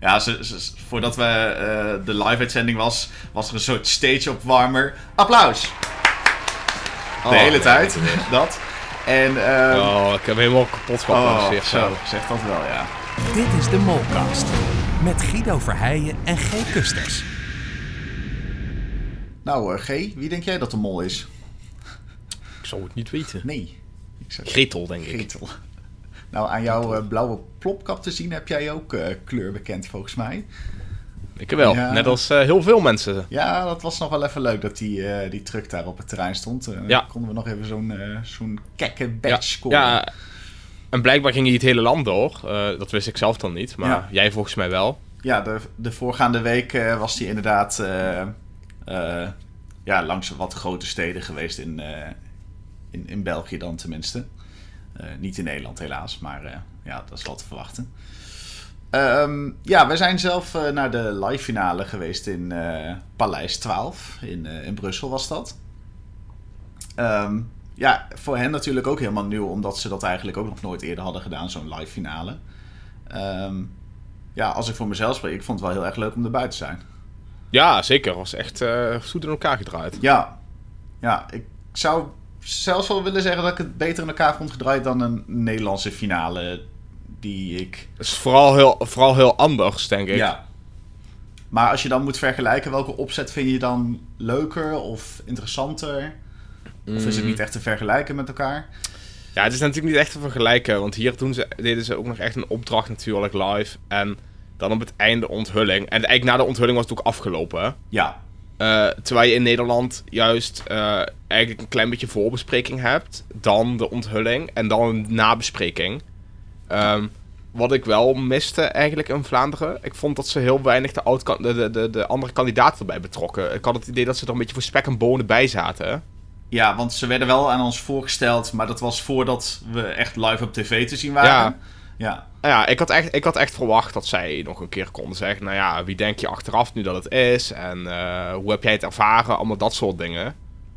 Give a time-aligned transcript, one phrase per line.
[0.00, 4.94] Ja, ze, ze- voordat we eh, de live-uitzending was, was er een soort stage-opwarmer.
[5.14, 5.60] Applaus!
[5.62, 5.68] De
[7.24, 7.96] Oh, hele nee, tijd,
[8.30, 8.58] dat.
[9.06, 11.64] En, ehm Oh, ik heb helemaal kapot oh, geapplaudisseerd.
[11.64, 12.86] zo, zeg dat wel, ja.
[13.34, 14.46] Dit is de Molcast.
[15.02, 16.72] Met Guido Verheijen en G.
[16.72, 17.22] Kusters.
[19.44, 21.26] Nou, eh, G, wie denk jij dat de mol is?
[22.60, 23.40] Ik zou het niet weten.
[23.44, 23.78] Nee.
[24.18, 25.14] Ik zeg Gretel, denk ik.
[25.14, 25.48] Gretel.
[26.30, 30.14] Nou, aan jouw eh, blauwe plopkap te zien heb jij ook eh, kleur bekend, volgens
[30.14, 30.44] mij.
[31.36, 31.74] Ik wel.
[31.74, 31.92] Ja.
[31.92, 33.26] Net als eh, heel veel mensen.
[33.28, 36.08] Ja, dat was nog wel even leuk dat die, eh, die truck daar op het
[36.08, 36.64] terrein stond.
[36.64, 37.04] Dan Ja.
[37.08, 39.78] konden we nog even zo'n eh, zo'n kekke badge Ja, scoren.
[39.78, 40.08] ja,
[40.88, 42.40] en blijkbaar ging hij het hele land door.
[42.44, 44.08] Eh, dat wist ik zelf dan niet, maar Ja.
[44.10, 44.98] jij volgens mij wel.
[45.20, 48.20] Ja, de, de voorgaande week eh, was hij inderdaad eh,
[48.84, 49.28] eh,
[49.84, 52.10] ja, langs wat grote steden geweest in, eh,
[52.90, 54.26] in, in België dan tenminste.
[54.98, 57.92] Eh, niet in Nederland helaas, maar eh, ja, dat is wel te verwachten.
[58.90, 62.52] Ehm, ja, we zijn zelf eh, naar de live finale geweest in
[63.16, 64.18] Paleis 12.
[64.20, 65.58] In, in Brussel was dat.
[66.94, 67.40] Ehm,
[67.74, 71.04] ja, voor hen natuurlijk ook helemaal nieuw, omdat ze dat eigenlijk ook nog nooit eerder
[71.04, 72.36] hadden gedaan, zo'n live finale.
[73.06, 73.62] Ehm,
[74.32, 76.48] ja, als ik voor mezelf spreek, ik vond het wel heel erg leuk om erbij
[76.48, 76.80] te zijn.
[77.50, 78.14] Ja, zeker.
[78.14, 78.64] Was echt
[79.10, 79.98] goed in elkaar gedraaid.
[80.00, 80.38] Ja,
[81.00, 84.84] ja, ik zou zelfs wel willen zeggen dat ik het beter in elkaar vond gedraaid
[84.84, 86.62] dan een Nederlandse finale
[87.20, 87.88] die ik...
[87.96, 90.16] Het is vooral heel, vooral heel anders, denk ik.
[90.16, 90.46] Ja.
[91.48, 96.14] Maar als je dan moet vergelijken, welke opzet vind je dan leuker of interessanter?
[96.86, 97.30] Of is het Mm.
[97.30, 98.68] niet echt te vergelijken met elkaar?
[99.34, 100.80] Ja, het is natuurlijk niet echt te vergelijken.
[100.80, 103.76] Want hier doen ze, deden ze ook nog echt een opdracht natuurlijk live.
[103.88, 104.18] En
[104.56, 105.84] dan op het einde onthulling.
[105.84, 107.76] En eigenlijk na de onthulling was het ook afgelopen.
[107.88, 108.22] Ja,
[108.58, 113.24] Eh, terwijl je in Nederland juist eh, eigenlijk een klein beetje voorbespreking hebt.
[113.34, 114.50] Dan de onthulling.
[114.54, 116.02] En dan een nabespreking.
[116.68, 117.06] Ehm,
[117.50, 119.78] wat ik wel miste eigenlijk in Vlaanderen.
[119.82, 123.54] Ik vond dat ze heel weinig de, oud de, de, de andere kandidaten erbij betrokken.
[123.54, 126.02] Ik had het idee dat ze er een beetje voor spek en bonen bij zaten.
[126.48, 130.44] ja, want ze werden wel aan ons voorgesteld, maar dat was voordat we echt live
[130.44, 131.30] op tv te zien waren.
[131.30, 131.56] Ja.
[131.98, 134.90] Ja, Nou ja, ik had, echt, ik had echt verwacht dat zij nog een keer
[134.90, 135.44] konden zeggen...
[135.44, 137.52] Nou ja, wie denk je achteraf nu dat het is?
[137.52, 139.36] En eh, hoe heb jij het ervaren?
[139.36, 140.34] Allemaal dat soort dingen.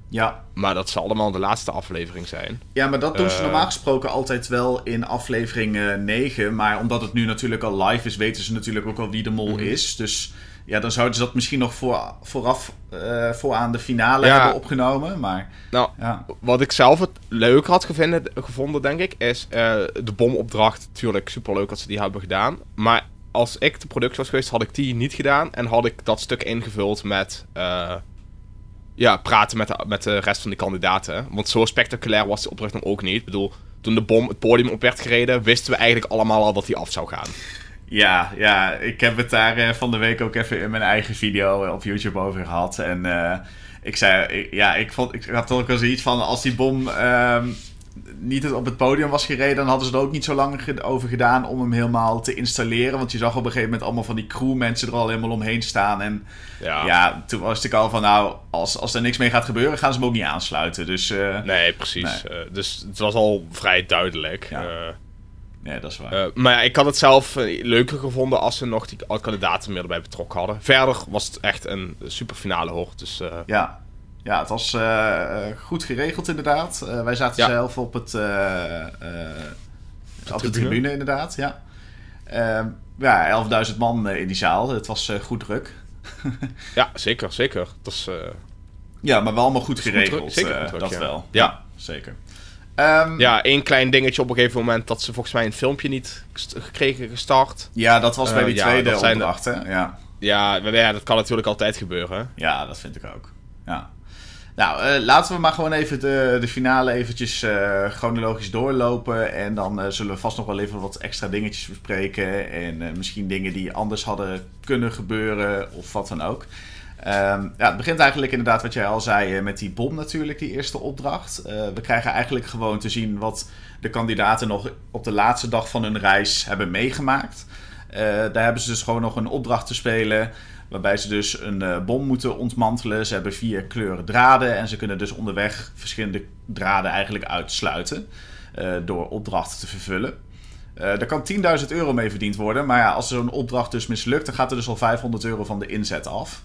[0.09, 0.43] ja.
[0.53, 2.61] Maar dat zal allemaal de laatste aflevering zijn.
[2.73, 3.41] Ja, maar dat doen ze Eh.
[3.41, 6.55] normaal gesproken altijd wel in aflevering eh, 9.
[6.55, 9.29] Maar omdat het nu natuurlijk al live is, weten ze natuurlijk ook al wie de
[9.29, 9.59] mol Mhm.
[9.63, 9.95] is.
[9.95, 10.33] Dus
[10.71, 14.33] ja, dan zouden ze dat misschien nog voor, vooraf eh vooraan de finale Ja.
[14.33, 15.19] hebben opgenomen.
[15.19, 19.73] Maar Nou, ja, wat ik zelf het leuker had gevonden, gevonden denk ik, is eh,
[20.03, 20.87] de bomopdracht.
[20.93, 22.57] Natuurlijk superleuk dat ze die hebben gedaan.
[22.75, 25.53] Maar als ik de productie was geweest, had ik die niet gedaan.
[25.53, 27.45] En had ik dat stuk ingevuld met...
[27.53, 27.95] eh,
[28.95, 31.27] ja, praten met de, met de rest van de kandidaten.
[31.31, 33.15] Want zo spectaculair was de opdracht dan ook niet.
[33.15, 36.53] Ik bedoel, toen de bom het podium op werd gereden, wisten we eigenlijk allemaal al
[36.53, 37.27] dat hij af zou gaan.
[37.91, 41.15] Ja, ja, ik heb het daar eh, van de week ook even in mijn eigen
[41.15, 42.79] video eh, op YouTube over gehad.
[42.79, 43.37] En eh,
[43.81, 46.87] ik zei, ik- ja, ik, vond, ik had ook al zoiets van, als die bom
[46.87, 47.47] ehm,
[48.19, 51.09] niet op het podium was gereden, dan hadden ze er ook niet zo lang over
[51.09, 52.97] gedaan om hem helemaal te installeren.
[52.97, 55.61] Want je zag op een gegeven moment allemaal van die crewmensen er al helemaal omheen
[55.61, 56.01] staan.
[56.01, 56.25] En
[56.59, 59.77] Ja, ja, toen was ik al van, nou, als, als er niks mee gaat gebeuren,
[59.77, 60.85] gaan ze hem ook niet aansluiten.
[60.85, 61.09] Dus
[61.45, 62.23] nee, precies.
[62.51, 64.47] Dus het was al vrij duidelijk.
[64.49, 64.63] Ja.
[65.63, 66.11] Nee, dat is waar.
[66.13, 69.71] Eh, maar ja, ik had het zelf eh, leuker gevonden als ze nog die kandidaten
[69.73, 70.61] meer erbij betrokken hadden.
[70.61, 72.89] Verder was het echt een superfinale hoor.
[72.95, 73.79] Dus eh, Ja.
[74.23, 74.77] ja, het was
[75.63, 76.81] goed geregeld inderdaad.
[76.87, 77.49] Eh, wij zaten Ja.
[77.49, 78.89] zelf op, het, eh, eh,
[80.33, 80.91] op de tribune.
[80.91, 81.61] inderdaad, ja.
[82.23, 82.67] Ehm,
[82.97, 84.69] ja, 11.000 man in die zaal.
[84.69, 85.73] Het was eh, goed druk.
[86.75, 87.67] ja, zeker, zeker.
[87.81, 88.15] Dat is, eh,
[89.01, 90.19] Ja, maar wel allemaal goed goed geregeld.
[90.21, 90.99] druk, zeker goed druk, dat ja.
[90.99, 91.25] wel.
[91.31, 91.61] Ja.
[91.75, 92.15] zeker.
[92.75, 95.89] Ehm, ja, één klein dingetje op een gegeven moment dat ze volgens mij een filmpje
[95.89, 96.23] niet
[96.59, 97.69] gekregen gestart.
[97.73, 99.51] ja, dat was bij Eh, die ja, tweede de- opdracht, hè?
[99.69, 99.97] Ja.
[100.19, 102.29] Ja, ja, dat kan natuurlijk altijd gebeuren.
[102.35, 103.29] Ja, dat vind ik ook.
[103.65, 103.89] Ja.
[104.55, 109.33] Nou, eh, laten we maar gewoon even de, de finale eventjes eh, chronologisch doorlopen.
[109.33, 112.51] En dan eh, zullen we vast nog wel even wat extra dingetjes bespreken.
[112.51, 116.45] En eh, misschien dingen die anders hadden kunnen gebeuren of wat dan ook.
[117.01, 120.39] Ehm, ja, het begint eigenlijk inderdaad wat jij al zei eh, met die bom natuurlijk,
[120.39, 121.37] die eerste opdracht.
[121.37, 123.49] Eh, we krijgen eigenlijk gewoon te zien wat
[123.79, 127.45] de kandidaten nog op de laatste dag van hun reis hebben meegemaakt.
[127.89, 130.31] Eh, daar hebben ze dus gewoon nog een opdracht te spelen.
[130.69, 133.05] Waarbij ze dus een bom moeten ontmantelen.
[133.05, 134.57] Ze hebben vier kleuren draden.
[134.57, 138.07] En ze kunnen dus onderweg verschillende draden eigenlijk uitsluiten.
[138.85, 140.13] door opdrachten te vervullen.
[140.73, 141.23] Eh daar kan
[141.61, 142.65] 10.000 euro mee verdiend worden.
[142.65, 145.59] Maar ja, als zo'n opdracht dus mislukt, dan gaat er dus al 500 euro van
[145.59, 146.43] de inzet af.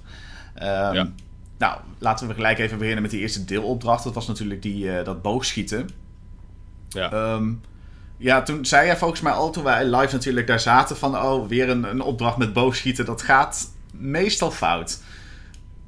[0.59, 1.13] Ehm, Ja.
[1.59, 4.05] Nou, laten we gelijk even beginnen met die eerste deelopdracht.
[4.05, 5.89] Dat was natuurlijk die, eh, dat boogschieten.
[6.89, 7.13] Ja.
[7.13, 7.53] Ehm,
[8.19, 11.49] Ja, toen zei jij volgens mij al, toen wij live natuurlijk daar zaten, van oh,
[11.49, 13.05] weer een, een opdracht met boogschieten.
[13.05, 14.99] Dat gaat meestal fout.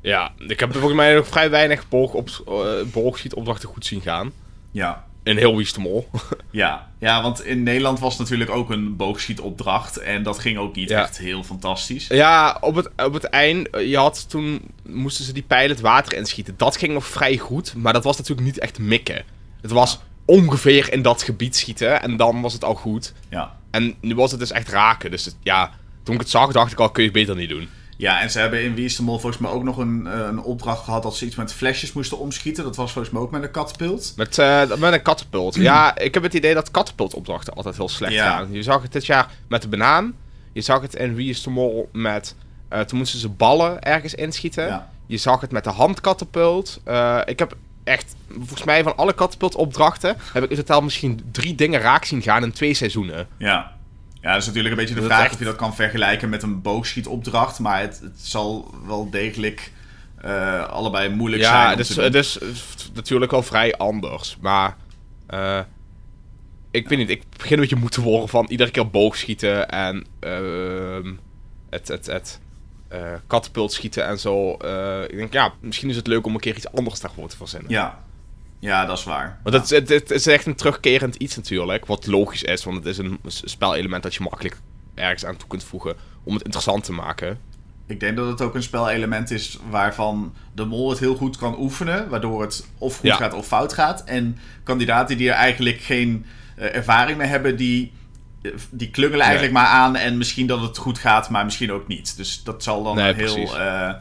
[0.01, 4.33] Ja, ik heb volgens mij nog vrij weinig boog op, uh, boogschietopdrachten goed zien gaan.
[4.71, 5.05] Ja.
[5.23, 6.09] In heel Wie is de Mol.
[6.51, 6.91] ja.
[6.99, 9.97] ja, want in Nederland was natuurlijk ook een boogschietopdracht.
[9.99, 11.03] En dat ging ook niet Ja.
[11.03, 12.07] echt heel fantastisch.
[12.07, 15.81] Ja, op het, op het eind, eh, je had toen, moesten ze die pijlen het
[15.81, 16.55] water inschieten.
[16.57, 19.25] Dat ging nog vrij goed, maar dat was natuurlijk niet echt mikken.
[19.61, 23.15] Het was ongeveer in dat gebied schieten en dan was het al goed.
[23.29, 23.57] Ja.
[23.71, 25.71] En nu was het dus echt raken, dus het- ja,
[26.03, 27.69] toen ik het zag dacht ik al, kun je het beter niet doen.
[27.99, 30.19] Ja, en ze hebben in Wie is de Mol volgens mij ook nog een, eh,
[30.19, 32.65] een opdracht gehad dat ze iets met flesjes moesten omschieten.
[32.65, 34.13] Dat was volgens mij ook met een katapult.
[34.17, 35.55] Met, eh, met een katapult.
[35.55, 38.31] Ja, ik heb het idee dat katapultopdrachten altijd heel slecht Ja.
[38.37, 38.53] gaan.
[38.53, 40.15] Je zag het dit jaar met de banaan.
[40.53, 42.35] Je zag het in Wie is de Mol met...
[42.69, 44.67] eh, toen moesten ze ballen ergens inschieten.
[44.67, 44.91] Ja.
[45.07, 46.81] Je zag het met de handkatapult.
[47.25, 50.17] Ik heb echt, volgens mij van alle katapultopdrachten...
[50.33, 53.29] heb ik in totaal misschien drie dingen raak zien gaan in twee seizoenen.
[53.37, 53.77] Ja.
[54.21, 56.29] Ja, dat is natuurlijk een beetje de Dat vraag echt- of je dat kan vergelijken
[56.29, 57.59] met een boogschietopdracht.
[57.59, 59.73] Maar het, het zal wel degelijk
[60.21, 61.55] eh, allebei moeilijk zijn.
[61.71, 62.39] Ja, dus, het is
[62.95, 64.37] natuurlijk wel vrij anders.
[64.41, 64.77] Maar
[65.27, 65.61] eh,
[66.71, 70.07] ik weet niet, ik begin een beetje moe te worden van iedere keer boogschieten en
[70.21, 71.13] ehm,
[71.71, 72.41] het, het, het
[72.89, 74.53] eh katapult schieten en zo.
[75.09, 77.71] Ik denk, ja, misschien is het leuk om een keer iets anders daarvoor te verzinnen.
[77.71, 78.07] Ja.
[78.59, 79.39] Ja, dat is waar.
[79.43, 82.77] Want het, is- het, het is echt een terugkerend iets natuurlijk, wat logisch is, want
[82.77, 84.61] het is een spelelement dat je makkelijk
[84.95, 87.39] ergens aan toe kunt voegen om het interessant te maken.
[87.87, 91.59] Ik denk dat het ook een spelelement is waarvan de mol het heel goed kan
[91.59, 92.09] oefenen.
[92.09, 93.17] Waardoor het of goed Ja.
[93.17, 94.05] gaat of fout gaat.
[94.05, 96.27] En kandidaten die er eigenlijk geen
[96.57, 97.93] eh, ervaring mee hebben, die,
[98.43, 99.97] eh, die klungelen eigenlijk maar aan.
[99.97, 102.17] En misschien dat het goed gaat, maar misschien ook niet.
[102.17, 103.59] Dus dat zal dan Nee, een heel.
[103.59, 103.93] eh,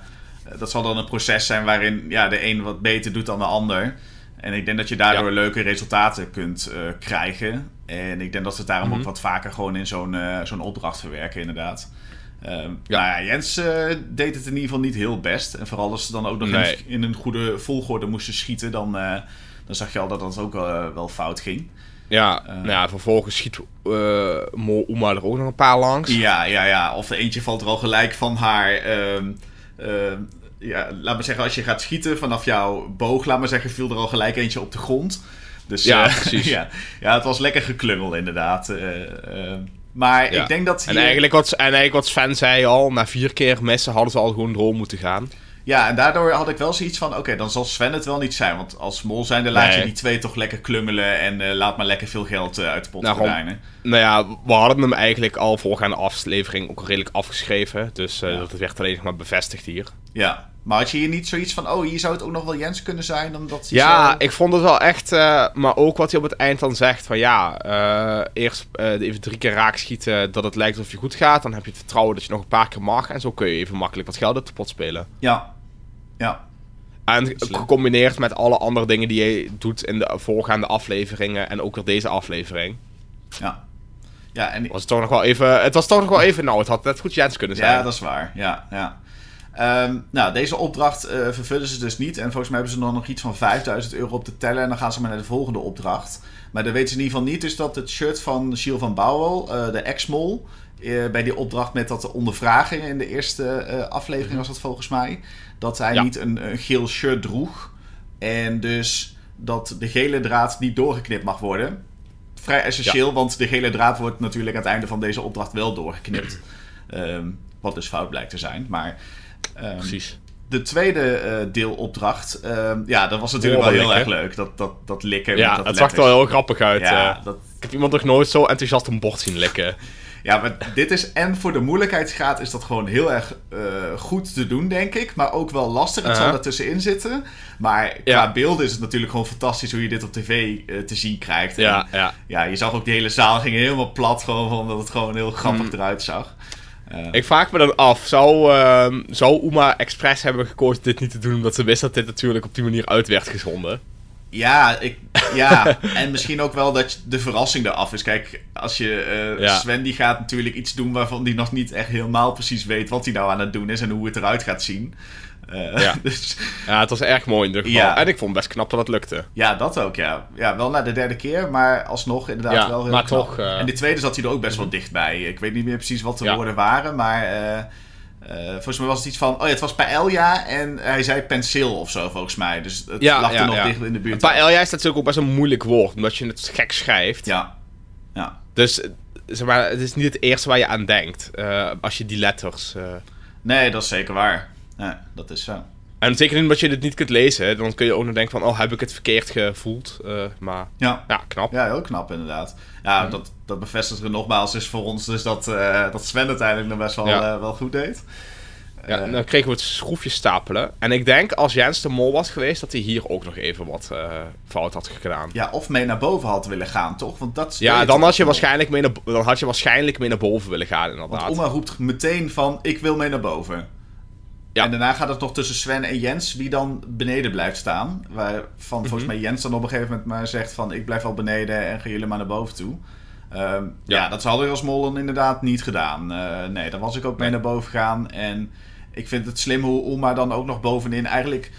[0.60, 3.46] dat zal dan een proces zijn waarin ja, de een wat beter doet dan de
[3.46, 3.96] ander.
[4.38, 5.32] En ik denk dat je daardoor Ja.
[5.34, 7.70] leuke resultaten kunt eh, krijgen.
[7.86, 8.98] En ik denk dat ze het daarom Mhm.
[8.98, 11.92] ook wat vaker gewoon in zo'n eh, zo'n opdracht verwerken, inderdaad.
[12.42, 13.00] Ehm Ja.
[13.00, 15.54] Nou ja, Jens eh, deed het in ieder geval niet heel best.
[15.54, 16.76] En vooral als ze dan ook nog Nee.
[16.76, 18.92] in, in een goede volgorde moesten schieten, dan,
[19.66, 20.54] dan zag je al dat dat ook
[20.94, 21.68] wel fout ging.
[22.08, 23.60] Ja, nou ja, vervolgens schiet
[24.54, 26.16] Mo Uma er ook nog een paar langs.
[26.16, 26.96] Ja, ja, ja.
[26.96, 28.74] Of eentje valt er al gelijk van haar.
[28.74, 29.32] ehm,
[29.78, 30.22] ehm,
[30.60, 33.90] ja, laat maar zeggen, als je gaat schieten vanaf jouw boog, laat maar zeggen, viel
[33.90, 35.24] er al gelijk eentje op de grond.
[35.68, 36.46] Dus Ja, eh, precies.
[36.58, 36.68] ja,
[37.00, 38.70] ja, het was lekker geklungel inderdaad.
[38.70, 39.02] Eh,
[39.52, 39.58] eh,
[39.92, 40.42] maar Ja.
[40.42, 41.02] ik denk dat En hier...
[41.04, 44.28] eigenlijk, wat, en eigenlijk wat Sven zei al, na vier keer missen hadden ze al
[44.30, 45.30] gewoon door moeten gaan.
[45.64, 48.34] Ja, en daardoor had ik wel zoiets van: oké, dan zal Sven het wel niet
[48.34, 48.58] zijn.
[48.58, 52.08] Want als mol zijnde laat je die twee toch lekker klungelen en laat maar lekker
[52.08, 53.60] veel geld uit de pot verdwijnen.
[53.84, 57.90] Nou ja, we hadden hem eigenlijk al voorgaande aflevering ook redelijk afgeschreven.
[57.94, 58.38] Dus Ja.
[58.38, 59.88] dat werd alleen nog maar bevestigd hier.
[60.18, 62.56] Ja, maar had je hier niet zoiets van: oh, hier zou het ook nog wel
[62.58, 63.36] Jens kunnen zijn?
[63.36, 65.12] Omdat Ja, zo- ik vond het wel echt...
[65.12, 68.92] eh, maar ook wat hij op het eind dan zegt van ja, eh, eerst eh,
[69.02, 71.44] even drie keer raak schieten dat het lijkt alsof je goed gaat.
[71.44, 73.10] Dan heb je het vertrouwen dat je nog een paar keer mag.
[73.10, 75.08] En zo kun je even makkelijk wat geld uit de pot spelen.
[75.20, 75.54] Ja,
[76.18, 76.46] ja,
[77.06, 81.76] En gecombineerd met alle andere dingen die je doet in de voorgaande afleveringen en ook
[81.76, 82.76] weer deze aflevering.
[83.40, 83.66] ja.
[84.34, 85.62] Ja, en, Was het toch nog wel even.
[85.64, 86.46] Het was toch nog wel even.
[86.46, 87.72] Nou, het had net goed Jens kunnen zijn.
[87.72, 88.32] ja, dat is waar.
[88.36, 88.98] Ja, ja.
[89.58, 92.18] Ehm, nou, deze opdracht eh, vervullen ze dus niet.
[92.18, 94.64] En volgens mij hebben ze dan nog iets van 5000 euro op te tellen.
[94.64, 96.22] En dan gaan ze maar naar de volgende opdracht.
[96.52, 98.94] Maar dan weten ze in ieder geval niet dus dat het shirt van Gilles van
[98.94, 100.48] Bouwel, eh, de ex-mol...
[100.82, 105.20] eh, bij die opdracht met dat ondervraging in de eerste aflevering was dat volgens mij...
[105.60, 106.04] dat hij Ja.
[106.04, 107.74] niet een, een geel shirt droeg.
[108.20, 111.84] En dus dat de gele draad niet doorgeknipt mag worden.
[112.36, 115.74] Vrij essentieel, want de gele draad wordt natuurlijk aan het einde van deze opdracht wel
[115.74, 116.40] doorgeknipt.
[116.88, 117.28] Ehm,
[117.62, 118.66] wat dus fout blijkt te zijn.
[118.70, 118.98] Maar
[119.54, 120.20] ehm, Precies.
[120.50, 124.14] de tweede eh, deelopdracht, ehm, ja, dat was natuurlijk Oh, wel heel likken.
[124.14, 124.36] erg leuk.
[124.36, 126.82] Dat, dat, dat likken Ja, dat het zag er wel heel grappig uit.
[126.82, 127.24] Ja, eh.
[127.24, 129.76] dat, ik heb iemand nog nooit zo enthousiast een bord zien likken.
[130.24, 133.58] ja, maar dit is en voor de moeilijkheidsgraad is dat gewoon heel erg eh,
[133.98, 135.16] goed te doen, denk ik.
[135.16, 136.04] Maar ook wel lastig.
[136.04, 136.38] Het zal Uh-huh.
[136.38, 137.24] er tussenin zitten.
[137.60, 138.32] Maar qua Ja.
[138.32, 141.58] beelden is het natuurlijk gewoon fantastisch hoe je dit op tv te zien krijgt.
[141.58, 142.14] En, Ja, ja.
[142.28, 145.32] ja, je zag ook de hele zaal ging helemaal plat, gewoon omdat het gewoon heel
[145.32, 145.74] grappig Hmm.
[145.74, 146.36] eruit zag.
[147.12, 151.20] Ik vraag me dan af, zou, ehm, zou Uma expres hebben gekozen dit niet te
[151.20, 153.80] doen, omdat ze wist dat dit natuurlijk op die manier uit werd gezonden?
[154.30, 154.98] Ja, ik,
[155.34, 158.02] ja, en misschien ook wel dat de verrassing eraf is.
[158.02, 159.58] Kijk, als je eh, Ja.
[159.58, 163.06] Sven die gaat natuurlijk iets doen waarvan hij nog niet echt helemaal precies weet wat
[163.06, 164.94] hij nou aan het doen is en hoe het eruit gaat zien.
[165.48, 165.94] Eh, Ja.
[166.04, 166.38] dus
[166.68, 167.88] Ja, het was erg mooi in ieder geval.
[167.88, 167.98] Ja.
[167.98, 169.26] En ik vond het best knap dat het lukte.
[169.34, 170.28] ja, dat ook, ja.
[170.36, 173.20] Ja, wel na de derde keer, maar alsnog inderdaad Ja, wel heel maar knap.
[173.28, 175.22] toch, eh, En de tweede zat hij er ook best wel dichtbij.
[175.22, 176.36] Ik weet niet meer precies wat de Ja.
[176.36, 177.64] woorden waren, maar eh,
[178.54, 179.34] volgens mij was het iets van...
[179.34, 182.62] Oh ja, het was paella en hij zei penseel of zo, volgens mij.
[182.62, 184.18] Dus het lag er nog dicht in de buurt.
[184.22, 187.26] Paella is natuurlijk ook best een moeilijk woord, omdat je het gek schrijft.
[187.26, 187.56] Ja.
[188.14, 188.40] Ja.
[188.54, 188.82] Dus
[189.26, 191.32] zeg maar, het is niet het eerste waar je aan denkt.
[191.82, 192.76] als je die letters.
[193.42, 194.50] Nee, dat is zeker waar.
[194.78, 195.64] Ja, dat is zo.
[196.00, 197.58] En zeker niet omdat je het niet kunt lezen.
[197.58, 199.98] Dan kun je ook nog denken van, oh, heb ik het verkeerd gevoeld?
[200.06, 201.04] Eh, maar Ja.
[201.08, 201.52] ja, knap.
[201.52, 202.56] Ja, heel knap inderdaad.
[202.84, 206.70] Ja, dat, dat bevestigt er nogmaals is voor ons dus dat, eh, dat Sven uiteindelijk
[206.70, 207.34] nog best wel, Ja.
[207.34, 208.04] eh, wel goed deed.
[208.88, 210.72] Ja, dan kregen we het schroefje stapelen.
[210.80, 213.66] En ik denk, als Jens de Mol was geweest, dat hij hier ook nog even
[213.66, 213.92] wat
[214.48, 215.30] fout had gedaan.
[215.34, 217.18] ja, of mee naar boven had willen gaan, toch?
[217.20, 220.18] Want dat Ja, dan had, je waarschijnlijk mee naar, dan had je waarschijnlijk mee naar
[220.18, 221.30] boven willen gaan, Want inderdaad.
[221.30, 223.68] Oma roept meteen van, ik wil mee naar boven.
[224.58, 224.64] Ja.
[224.64, 228.06] En daarna gaat het nog tussen Sven en Jens, wie dan beneden blijft staan.
[228.10, 228.88] Waarvan Mhm.
[228.90, 231.68] volgens mij Jens dan op een gegeven moment maar zegt van, ik blijf wel beneden
[231.68, 232.76] en gaan jullie maar naar boven toe.
[233.30, 233.98] Ehm, ja.
[233.98, 234.10] Ja.
[234.10, 236.12] dat hadden we als mol dan inderdaad niet gedaan.
[236.12, 238.10] Eh, nee, dan was ik ook mee naar boven gegaan.
[238.10, 238.52] En
[238.92, 241.52] ik vind het slim hoe Oma dan ook nog bovenin eigenlijk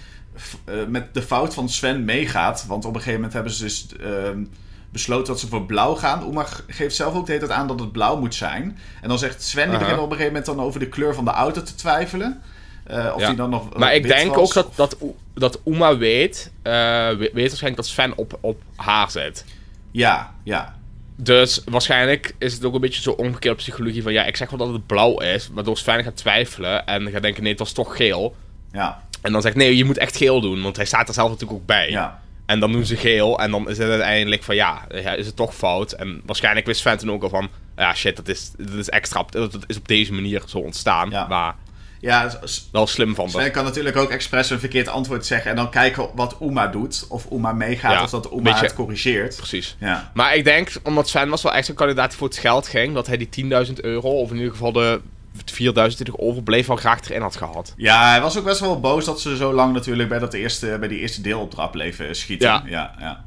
[0.65, 2.65] eh, met de fout van Sven meegaat.
[2.67, 4.45] Want op een gegeven moment hebben ze dus ehm,
[4.93, 6.25] besloten dat ze voor blauw gaan.
[6.25, 8.79] Oma geeft zelf ook de hele tijd aan dat het blauw moet zijn.
[9.03, 9.79] En dan zegt Sven, die Aha.
[9.79, 12.43] begint op een gegeven moment dan over de kleur van de auto te twijfelen.
[12.89, 13.27] Eh, of Ja.
[13.29, 14.97] die dan nog Maar ik denk was, ook dat, dat,
[15.35, 16.73] dat Uma weet, eh,
[17.09, 19.45] we- weet waarschijnlijk dat Sven op, op haar zit.
[19.91, 20.77] Ja, ja.
[21.17, 24.13] Dus waarschijnlijk is het ook een beetje zo omgekeerde psychologie van...
[24.13, 27.43] Ja, ik zeg wel dat het blauw is, waardoor Sven gaat twijfelen en gaat denken...
[27.43, 28.37] Nee, het was toch geel.
[28.73, 31.31] Ja, En dan zegt nee, je moet echt geel doen, want hij staat er zelf
[31.31, 31.91] natuurlijk ook bij.
[31.91, 32.21] ja.
[32.47, 35.37] En dan doen ze geel en dan is het uiteindelijk van ja, ja, is het
[35.37, 35.93] toch fout.
[35.93, 37.49] En waarschijnlijk wist Sven toen ook al van...
[37.77, 39.25] Ja, shit, dat is, dat is extra...
[39.31, 41.11] Dat is op deze manier zo ontstaan.
[41.11, 41.27] Ja.
[41.27, 41.55] Maar
[42.01, 42.31] Ja,
[42.73, 46.09] wel slim van Sven kan natuurlijk ook expres een verkeerd antwoord zeggen en dan kijken
[46.15, 47.07] wat Uma doet.
[47.09, 49.37] Of Uma meegaat Ja, of dat Uma beetje- het corrigeert.
[49.37, 49.77] Precies.
[49.79, 52.69] Ja, Maar ik denk, omdat Sven was wel echt zo'n kandidaat die voor het geld
[52.69, 52.95] ging...
[52.95, 53.29] dat hij die
[53.67, 55.01] 10.000 euro, of in ieder geval de
[55.45, 56.67] 4.000 die overbleef...
[56.67, 57.75] wel graag erin had gehad.
[57.77, 60.77] ja hij was ook best wel boos dat ze zo lang natuurlijk bij, dat eerste,
[60.79, 62.49] bij die eerste deelopdracht bleven schieten.
[62.49, 62.63] Ja.
[62.67, 63.25] ja, ja.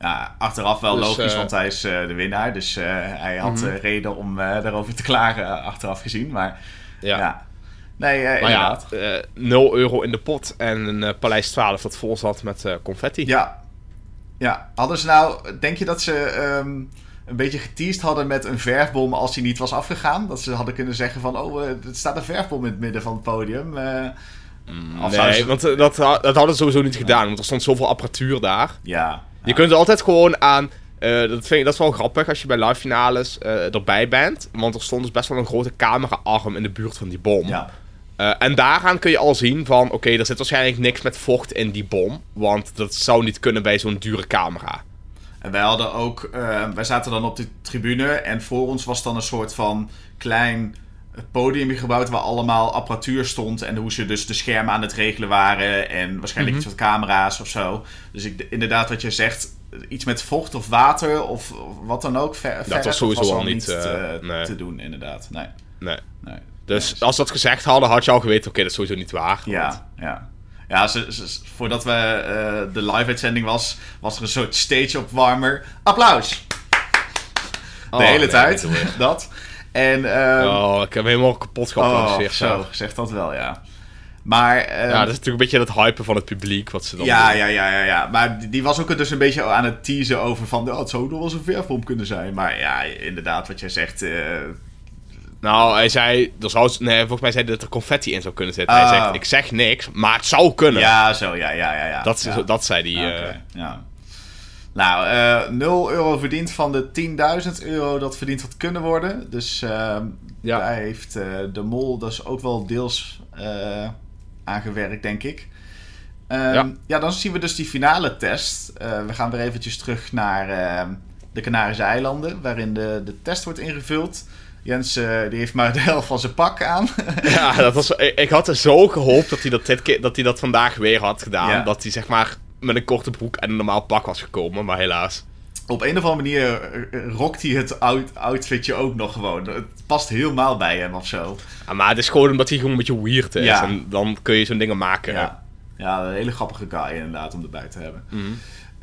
[0.00, 2.52] Ja, achteraf wel Dus, logisch, eh, want hij is eh, de winnaar.
[2.52, 3.66] Dus eh, hij had Mhm.
[3.68, 6.30] eh, reden om eh, daarover te klagen, eh, achteraf gezien.
[6.30, 6.60] Maar
[7.00, 7.46] ja, Ja.
[7.96, 8.92] Nee, eh, ja, inderdaad.
[8.92, 12.64] eh 0 euro in de pot en een eh, Paleis 12 dat vol zat met
[12.64, 13.26] eh, confetti.
[13.26, 13.62] Ja.
[14.38, 16.68] ja, hadden ze nou, denk je dat ze ehm,
[17.26, 20.28] een beetje geteased hadden met een verfbom als die niet was afgegaan?
[20.28, 23.02] Dat ze hadden kunnen zeggen van, oh, eh, er staat een verfbom in het midden
[23.02, 23.76] van het podium.
[23.78, 24.04] eh.
[24.98, 27.62] Zouden Nee, ze- want eh, dat, dat hadden ze sowieso niet gedaan, want er stond
[27.62, 28.70] zoveel apparatuur daar.
[28.82, 29.22] Ja.
[29.44, 30.70] Je kunt altijd gewoon aan.
[30.98, 34.08] eh, dat, vind ik, dat is wel grappig als je bij live finales eh, erbij
[34.08, 34.48] bent.
[34.52, 37.46] Want er stond dus best wel een grote cameraarm in de buurt van die bom.
[37.48, 37.70] Ja.
[38.16, 39.90] Eh, en daaraan kun je al zien van...
[39.90, 42.22] Oké, er zit waarschijnlijk niks met vocht in die bom.
[42.32, 44.82] Want dat zou niet kunnen bij zo'n dure camera.
[45.38, 49.02] En wij hadden ook, eh, wij zaten dan op de tribune en voor ons was
[49.02, 50.74] dan een soort van klein
[51.30, 55.28] podium gebouwd waar allemaal apparatuur stond en hoe ze dus de schermen aan het regelen
[55.28, 56.66] waren en waarschijnlijk Mhm.
[56.66, 57.84] iets wat camera's of zo.
[58.12, 59.48] Dus ik, inderdaad wat je zegt,
[59.88, 62.34] iets met vocht of water of, of wat dan ook.
[62.34, 64.44] Ver, verf was sowieso al niet, te, eh, nee.
[64.44, 65.28] te doen inderdaad.
[65.30, 65.46] Nee,
[65.78, 65.98] Nee.
[66.20, 66.38] nee.
[66.64, 68.50] Dus als ze dat gezegd hadden, had je al geweten...
[68.50, 69.40] Oké, dat is sowieso niet waar.
[69.44, 70.28] Want- Ja, ja.
[70.68, 75.64] Ja, ze, ze- voordat we eh, de live-uitzending was, was er een soort stage-opwarmer.
[75.82, 76.46] Applaus!
[77.90, 78.66] De Oh, hele nee, tijd.
[78.98, 79.28] dat.
[79.72, 82.32] En, ehm, Oh, ik heb helemaal kapot oh, geapplaudiseerd.
[82.32, 83.62] zo, zeg dat wel, ja.
[84.22, 86.96] Maar, ehm, Ja, dat is natuurlijk een beetje dat hypen van het publiek, wat ze
[86.96, 87.38] dan ja, doen.
[87.38, 88.08] ja, ja, ja, ja.
[88.12, 90.70] Maar die- die was ook dus een beetje aan het teasen over van...
[90.70, 92.34] Oh, het zou nog wel eens een verfbom kunnen zijn.
[92.34, 94.02] Maar ja, inderdaad, wat jij zegt...
[94.02, 94.10] eh,
[95.44, 98.34] Nou, hij zei, er zou, nee, volgens mij zei hij dat er confetti in zou
[98.34, 98.76] kunnen zitten.
[98.76, 98.88] Oh.
[98.88, 100.80] Hij zegt, ik zeg niks, maar het zou kunnen.
[100.80, 101.86] ja, zo, ja, ja, ja.
[101.86, 102.02] ja.
[102.02, 102.42] dat, ja.
[102.42, 103.04] dat zei hij.
[103.08, 103.82] Ja, eh, ja.
[104.72, 106.90] Nou, eh 0 euro verdiend van de
[107.60, 109.30] 10.000 euro dat verdiend had kunnen worden.
[109.30, 110.06] Dus ehm,
[110.40, 110.58] Ja.
[110.58, 111.12] daar heeft
[111.52, 113.88] de mol dus ook wel deels eh
[114.44, 115.48] aangewerkt, denk ik.
[116.26, 116.72] Ehm, ja.
[116.86, 116.98] Ja.
[116.98, 118.72] dan zien we dus die finale test.
[119.06, 120.46] We gaan weer eventjes terug naar
[121.32, 124.24] de Canarische eilanden, waarin de, de test wordt ingevuld.
[124.64, 126.88] Jens eh, die heeft maar de helft van zijn pak aan.
[127.22, 130.16] Ja, dat was, ik, ik had er zo gehoopt dat hij dat, dit keer, dat
[130.16, 131.50] hij dat vandaag weer had gedaan.
[131.50, 131.62] Ja.
[131.62, 134.78] Dat hij zeg maar met een korte broek en een normaal pak was gekomen, maar
[134.78, 135.24] helaas.
[135.66, 139.48] Op een of andere manier eh, rokt hij het out outfitje ook nog gewoon.
[139.48, 141.38] Het past helemaal bij hem of zo.
[141.66, 143.44] Ja, maar het is gewoon omdat hij gewoon een beetje weird is.
[143.44, 143.64] Ja.
[143.64, 145.12] En dan kun je zo'n dingen maken.
[145.12, 145.42] Ja.
[145.76, 148.04] ja, een hele grappige guy inderdaad om erbij te hebben.
[148.08, 148.22] Mhm.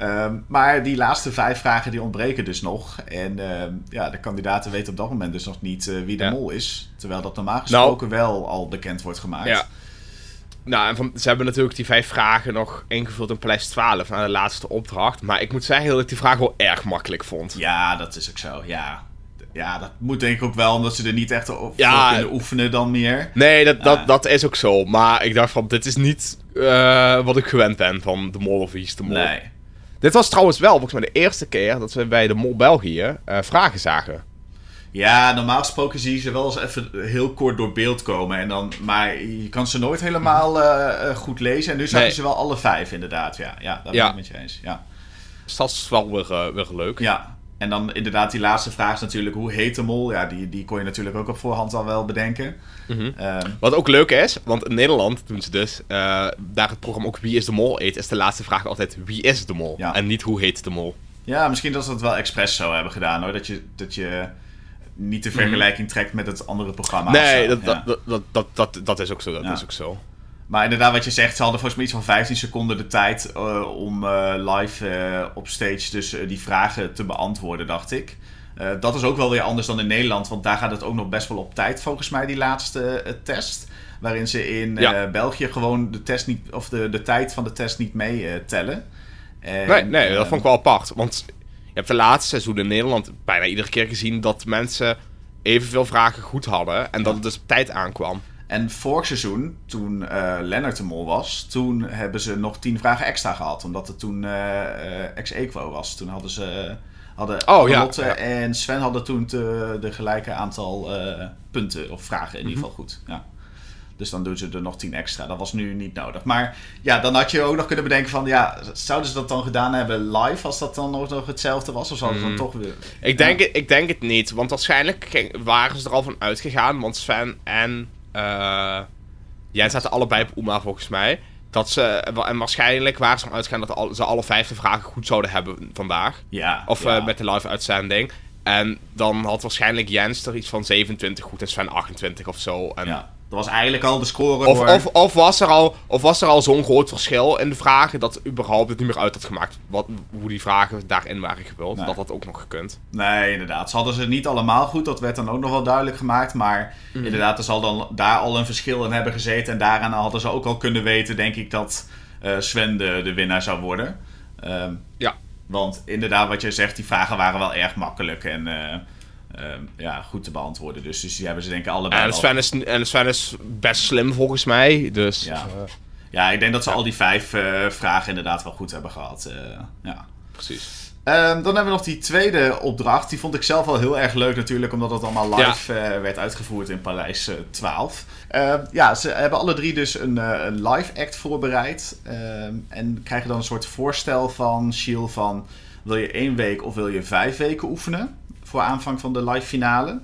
[0.01, 2.99] Ehm, maar die laatste vijf vragen die ontbreken dus nog.
[3.05, 6.23] En ehm, ja, de kandidaten weten op dat moment dus nog niet eh, wie de
[6.23, 6.29] Ja.
[6.31, 6.91] mol is.
[6.97, 9.47] Terwijl dat normaal gesproken wel al bekend wordt gemaakt.
[9.47, 9.65] Ja.
[10.63, 14.25] Nou, en van, ze hebben natuurlijk die vijf vragen nog ingevuld in Paleis 12 naar
[14.25, 15.21] de laatste opdracht.
[15.21, 17.55] Maar ik moet zeggen dat ik die vraag wel erg makkelijk vond.
[17.57, 18.61] Ja, dat is ook zo.
[18.65, 19.03] Ja.
[19.53, 22.09] ja, dat moet denk ik ook wel, omdat ze er niet echt op Ja.
[22.13, 23.31] kunnen oefenen dan meer.
[23.33, 24.07] Nee, dat, dat, Ah.
[24.07, 24.85] dat is ook zo.
[24.85, 28.59] Maar ik dacht van, dit is niet eh, wat ik gewend ben van de mol
[28.59, 29.13] of Wie is de mol.
[29.13, 29.39] Nee.
[30.01, 33.17] Dit was trouwens wel volgens mij de eerste keer dat we bij de Mol België
[33.25, 34.23] eh, vragen zagen.
[34.91, 38.37] Ja, normaal gesproken zie je ze wel eens even heel kort door beeld komen.
[38.37, 41.71] En dan, maar je kan ze nooit helemaal eh, eh, goed lezen.
[41.71, 42.15] En nu zag je Nee.
[42.15, 43.37] ze wel alle vijf, inderdaad.
[43.37, 44.59] Ja, ja daar ben ik het met je eens.
[44.63, 44.83] Ja.
[45.45, 46.99] Dus dat is wel weer, weer leuk.
[46.99, 47.35] ja.
[47.61, 50.11] En dan inderdaad die laatste vraag is natuurlijk, hoe heet de mol?
[50.11, 52.55] Ja, die, die kon je natuurlijk ook op voorhand al wel bedenken.
[52.87, 53.11] Mhm.
[53.17, 57.07] Ehm, Wat ook leuk is, want in Nederland doen ze dus, eh, daar het programma
[57.07, 59.75] ook Wie is de Mol eet, is de laatste vraag altijd Wie is de Mol?
[59.77, 59.95] Ja.
[59.95, 60.95] En niet hoe heet de Mol.
[61.23, 63.31] ja, misschien dat ze dat wel expres zo hebben gedaan hoor.
[63.33, 64.25] Dat je, dat je
[64.95, 67.11] niet de vergelijking trekt met het andere programma.
[67.11, 67.19] Mhm.
[67.21, 67.47] nee, zo.
[67.49, 67.83] dat, Ja.
[67.85, 69.31] dat, dat, dat, dat, dat is ook zo.
[69.31, 69.53] Dat Ja.
[69.53, 69.97] is ook zo.
[70.51, 73.31] Maar inderdaad, wat je zegt, ze hadden volgens mij iets van 15 seconden de tijd
[73.31, 78.17] eh, om eh, live eh, op stage dus die vragen te beantwoorden, dacht ik.
[78.79, 81.09] Dat is ook wel weer anders dan in Nederland, want daar gaat het ook nog
[81.09, 83.67] best wel op tijd, volgens mij, die laatste test.
[84.01, 85.07] Waarin ze in Ja.
[85.07, 88.85] België gewoon de, test niet, of de, de tijd van de test niet meetellen.
[89.39, 90.91] En, Nee, nee, dat eh, vond ik wel apart.
[90.95, 91.25] Want
[91.65, 94.97] je hebt de laatste seizoen in Nederland bijna iedere keer gezien dat mensen
[95.41, 96.91] evenveel vragen goed hadden.
[96.91, 98.21] En dat het dus op tijd aankwam.
[98.51, 103.05] En vorig seizoen, toen eh Lennart de Mol was, toen hebben ze nog 10 vragen
[103.05, 103.63] extra gehad.
[103.63, 105.95] Omdat het toen eh, ex-equo was.
[105.95, 106.75] Toen hadden ze...
[107.15, 108.15] Hadden Oh, ja, Lotte ja.
[108.15, 110.89] en Sven hadden toen te- de gelijke aantal
[111.51, 112.47] punten of vragen in Mhm.
[112.47, 113.01] ieder geval goed.
[113.07, 113.25] Ja.
[113.97, 115.25] Dus dan doen ze er nog 10 extra.
[115.27, 116.23] Dat was nu niet nodig.
[116.23, 118.25] Maar ja, dan had je ook nog kunnen bedenken van...
[118.25, 121.91] Ja, zouden ze dat dan gedaan hebben live als dat dan ook nog hetzelfde was?
[121.91, 122.45] Of zouden ze dan Hmm.
[122.51, 122.73] toch weer...
[123.01, 126.15] Ik denk, het, ik denk het niet, want waarschijnlijk ging- waren ze er al van
[126.19, 126.79] uitgegaan.
[126.79, 128.79] Want Sven en eh
[129.51, 131.19] Jens zaten allebei op Uma volgens mij.
[131.49, 131.81] Dat ze,
[132.25, 135.69] en waarschijnlijk waren ze van uitgegaan dat ze alle vijf de vragen goed zouden hebben
[135.73, 136.21] vandaag.
[136.29, 136.97] Ja, Of ja.
[136.97, 138.11] eh, met de live uitzending.
[138.43, 142.69] En dan had waarschijnlijk Jens er iets van 27 goed en Sven 28 of zo.
[142.69, 146.01] En ja, dat was eigenlijk al de score Of, of, of was er al, of
[146.01, 149.13] was er al zo'n groot verschil in de vragen dat überhaupt het niet meer uit
[149.13, 149.85] had gemaakt wat,
[150.19, 151.77] hoe die vragen daarin waren gevuld?
[151.77, 151.85] Nee.
[151.85, 152.79] Dat had ook nog gekund.
[152.89, 153.69] Nee, inderdaad.
[153.69, 154.85] Ze hadden ze niet allemaal goed.
[154.85, 156.33] Dat werd dan ook nog wel duidelijk gemaakt.
[156.33, 157.05] Maar Mhm.
[157.05, 159.53] inderdaad, er zal dan daar al een verschil in hebben gezeten.
[159.53, 161.87] En daaraan hadden ze ook al kunnen weten, denk ik, dat
[162.21, 163.99] eh, Sven de, de winnaar zou worden.
[164.39, 165.13] Ehm, Ja.
[165.45, 168.75] Want inderdaad, wat je zegt, die vragen waren wel erg makkelijk en eh,
[169.35, 170.83] ehm, ja, goed te beantwoorden.
[170.83, 173.81] Dus, dus die hebben ze denk ik allebei En Sven, is, en Sven is best
[173.81, 174.89] slim volgens mij.
[174.93, 175.45] Dus Ja.
[176.11, 179.25] Ja, ik denk dat ze al die vijf eh, vragen inderdaad wel goed hebben gehad.
[179.25, 180.05] eh, ja.
[180.31, 180.81] precies.
[181.03, 183.09] Ehm, dan hebben we nog die tweede opdracht.
[183.09, 186.17] Die vond ik zelf wel heel erg leuk natuurlijk, omdat het allemaal live eh, werd
[186.17, 188.05] uitgevoerd in Paleis eh, 12.
[188.27, 191.99] Ehm, ja, ze hebben alle drie dus een, een live act voorbereid.
[192.69, 195.45] En krijgen dan een soort voorstel van Shiel van...
[195.83, 198.17] Wil je één week of wil je vijf weken oefenen
[198.51, 200.01] voor aanvang van de live finale?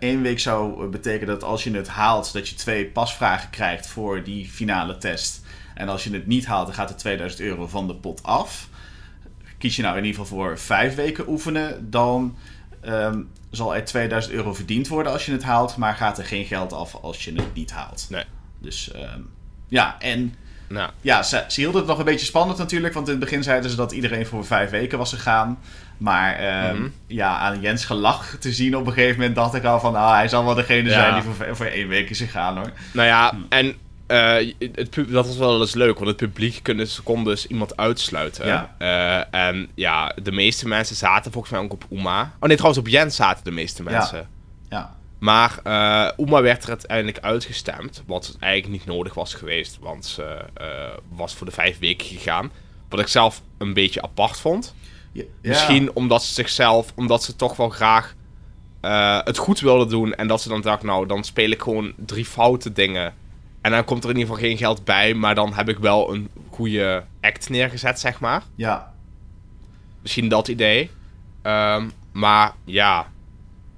[0.00, 4.22] Eén week zou betekenen dat als je het haalt, dat je twee pasvragen krijgt voor
[4.22, 5.44] die finale test.
[5.74, 8.68] En als je het niet haalt, dan gaat er 2000 euro van de pot af
[9.64, 12.36] kies je nou in ieder geval voor vijf weken oefenen, dan
[12.80, 16.44] ehm, zal er 2000 euro verdiend worden als je het haalt, maar gaat er geen
[16.44, 18.06] geld af als je het niet haalt.
[18.10, 18.24] Nee.
[18.58, 19.20] Dus ehm,
[19.68, 20.34] ja, en
[20.68, 23.42] Nou, ja, ze, ze hielden het nog een beetje spannend natuurlijk, want in het begin
[23.42, 25.58] zeiden ze dat iedereen voor vijf weken was gegaan.
[25.98, 26.88] Maar ehm, Mhm.
[27.06, 30.12] ja, aan Jens gelach te zien op een gegeven moment dacht ik al van, ah,
[30.14, 30.94] hij zal wel degene Ja.
[30.94, 32.70] zijn die voor, voor één week is gegaan hoor.
[32.92, 33.46] nou ja, Hmm.
[33.48, 33.74] en
[34.06, 38.46] eh, het, dat was wel eens leuk, want het publiek kon, kon dus iemand uitsluiten.
[38.46, 38.74] Ja.
[38.78, 42.22] Eh, en ja, de meeste mensen zaten volgens mij ook op Uma.
[42.40, 44.28] Oh nee, trouwens op Jens zaten de meeste mensen.
[44.68, 48.02] Ja, Maar eh Uma werd er uiteindelijk uitgestemd.
[48.06, 49.78] Wat eigenlijk niet nodig was geweest.
[49.80, 50.66] Want ze eh,
[51.08, 52.52] was voor de vijf weken gegaan.
[52.88, 54.74] Wat ik zelf een beetje apart vond.
[55.12, 58.14] Ja, Misschien omdat ze zichzelf, omdat ze toch wel graag
[58.80, 60.14] eh, het goed wilden doen.
[60.14, 63.14] En dat ze dan dacht, nou, dan speel ik gewoon drie foute dingen.
[63.60, 65.14] En dan komt er in ieder geval geen geld bij.
[65.14, 68.42] Maar dan heb ik wel een goede act neergezet, zeg maar.
[68.54, 68.92] ja,
[70.02, 70.90] Misschien dat idee.
[71.42, 73.12] Ehm, maar ja,